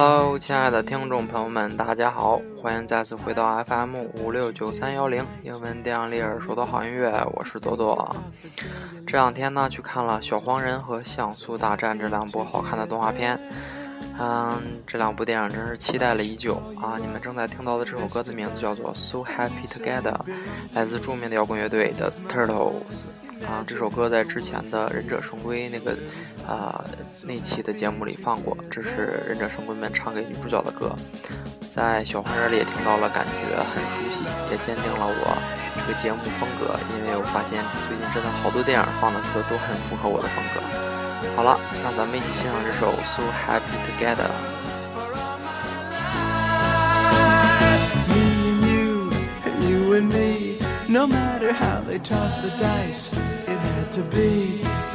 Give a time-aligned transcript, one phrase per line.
[0.00, 8.14] Hello，亲爱的听众朋友们，大家好，欢迎再次回到 FM 五六九三幺零英文电影里耳说的好音乐，我是多多。
[9.04, 13.36] 这两天呢，去看了《小黄人》和《像素大战》这两部好看的动画片。
[14.20, 16.96] 嗯，这两部电影真是期待了已久啊！
[17.00, 20.12] 你们正在听到的这首歌的名字叫做《So Happy Together》，
[20.74, 23.06] 来自著名的摇滚乐队的 Turtles。
[23.46, 25.96] 啊，这首歌在之前的《忍者神龟》那个
[26.48, 26.82] 啊
[27.22, 30.96] 那期的节目里放过，这是忍者神龟们唱给女主角的歌。
[31.68, 35.36] 在小黄人里也听到了，感觉很熟悉，也坚定了我
[35.76, 36.74] 这个节目风格。
[36.96, 40.60] 因为我发现最近真的好多电影放的歌都很符合我的风格。
[41.36, 44.24] 好了，让咱们一起欣赏这首《So Happy Together》。
[50.88, 53.12] No matter how they toss the dice,
[53.46, 54.64] it had to be.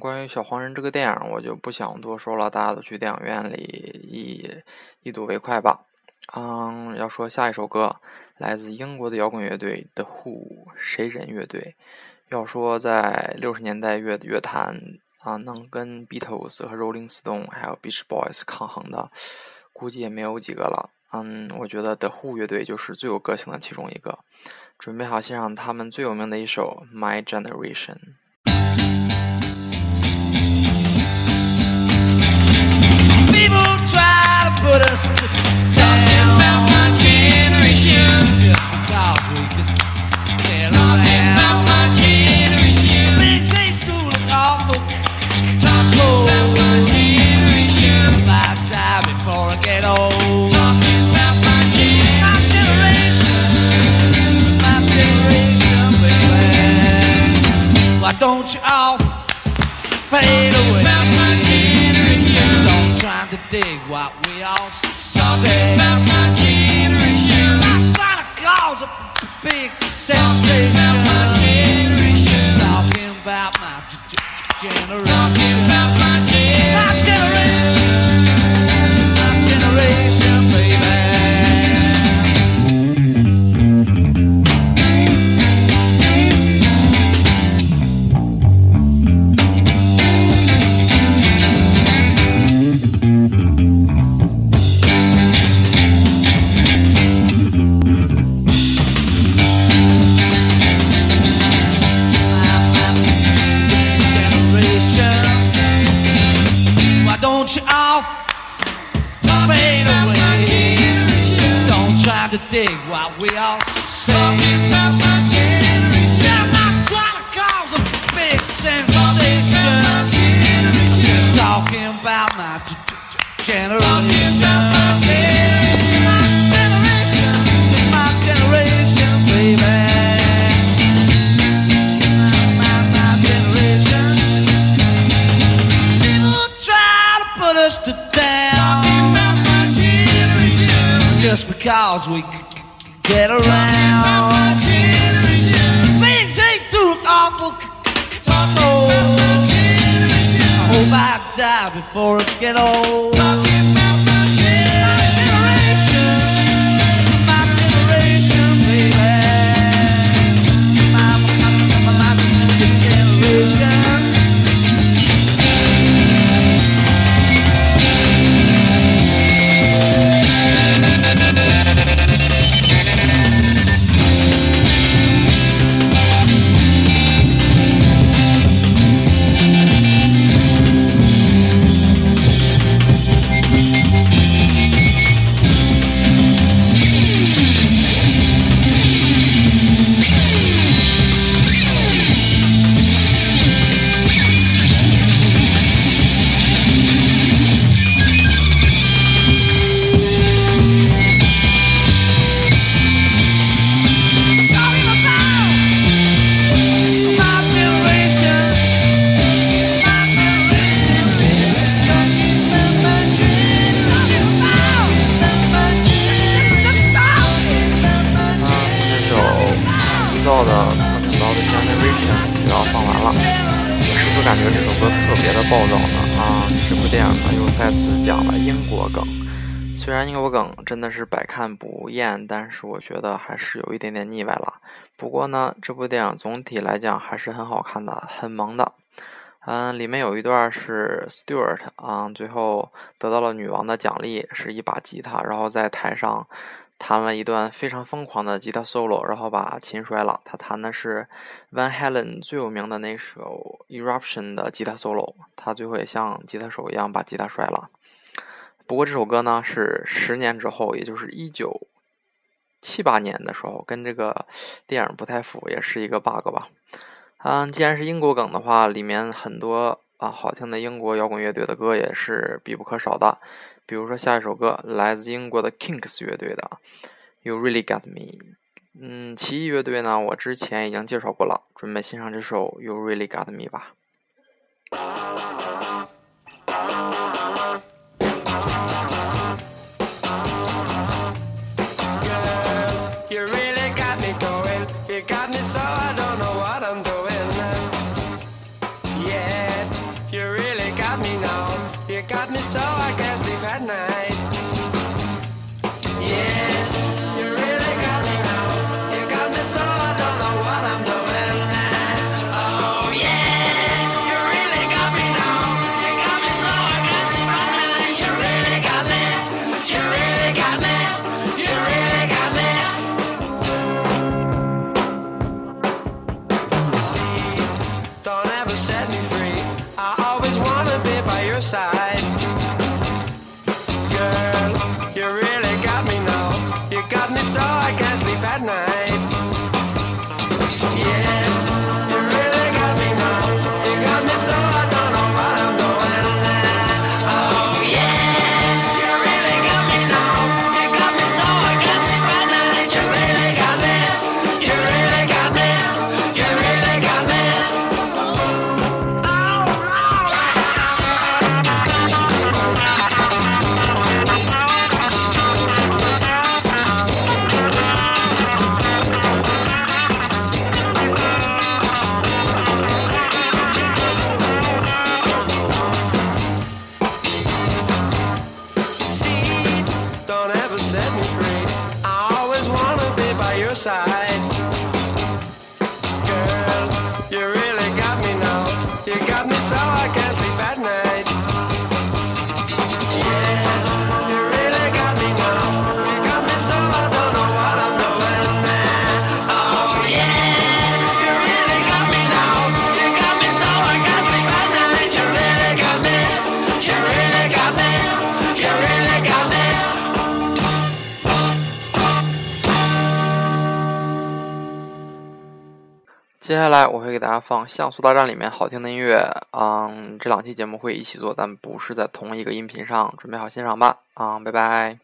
[0.00, 4.50] 关于小黄人这个电影，我就不想多说了，大家都去电影院里一
[5.02, 5.84] 一睹为快吧。
[6.34, 7.96] 嗯，要说下一首歌，
[8.38, 11.76] 来自英国的摇滚乐队 The Who 谁人乐队。
[12.28, 19.10] 要说在六十年代乐乐坛啊，能跟 Beatles 和 Rolling Stone 还有 Beach Boys 抗衡的，
[19.72, 20.90] 估计也没有几个了。
[21.12, 24.20] 嗯，我觉得 The Who 乐队就是最有个性的其中一个。
[24.78, 27.94] 准备好欣赏他们最有名的一首《My Generation》。
[33.50, 35.02] People try to put us
[35.74, 37.98] talking about my generation.
[38.86, 39.42] Talking
[41.34, 43.10] about my generation.
[45.58, 48.22] Talking about my generation.
[48.22, 50.54] About time before I get old.
[50.54, 51.34] Talking about.
[51.42, 51.58] My
[52.54, 54.62] generation.
[54.62, 57.98] My generation, baby.
[57.98, 58.98] Why don't you all
[60.06, 60.79] fade away?
[63.50, 65.74] Dig what we all say.
[65.74, 67.58] About my generation.
[67.66, 68.88] I'm trying to cause a
[69.42, 70.70] big sensation.
[70.70, 72.60] About my generation.
[72.60, 73.82] Talking about my
[74.62, 75.39] generation.
[141.60, 142.24] Because we
[143.02, 144.60] get around.
[146.00, 147.52] Things ain't too awful.
[148.26, 148.48] I
[150.72, 153.59] hope I die before it get old.
[224.30, 225.98] 感觉这首歌特别的暴躁呢？
[226.16, 229.04] 啊，这部电影呢又再次讲了英国梗，
[229.76, 234.54] 虽然英国梗真的是百看不厌，但是我觉得还是有一点点腻歪了。
[234.96, 238.70] 不过呢，这部电影总体来讲还是很好看的，很萌的。
[239.46, 246.24] 嗯，里面有一段是 Stewart 啊，最后得到了女王的奖励，是一把吉他，然后在台上
[246.82, 250.22] 弹了一段非常疯狂的吉他 solo，然后把琴摔了。
[250.24, 251.06] 他弹的是
[251.52, 257.68] Van Halen 最有名的那首 Eruption 的吉他 solo，他最后也像吉他手一样把吉他摔了。
[258.66, 261.68] 不过这首歌呢是十年之后，也就是一九
[262.62, 264.24] 七八年的时候，跟这个
[264.66, 266.48] 电影不太符，也是一个 bug 吧。
[267.22, 273.18] 嗯，既然是英国梗的话，里面很多啊好听的英国摇滚乐队的歌也是必不可少的。
[273.70, 276.58] 比如说下一首歌来自英国的 Kinks 乐队的
[277.22, 278.18] ，You Really Got Me。
[278.76, 283.74] 嗯，奇异乐队呢，我之前已经介绍过了，准备欣赏这首 You Really Got Me 吧。
[389.20, 389.79] Got me so
[416.30, 424.78] 接下来我会给大家放《像素大战》里面好听的音乐，嗯，这两期节目会一起做，但不是在同一个音频上，准备好欣赏吧，啊、拜拜。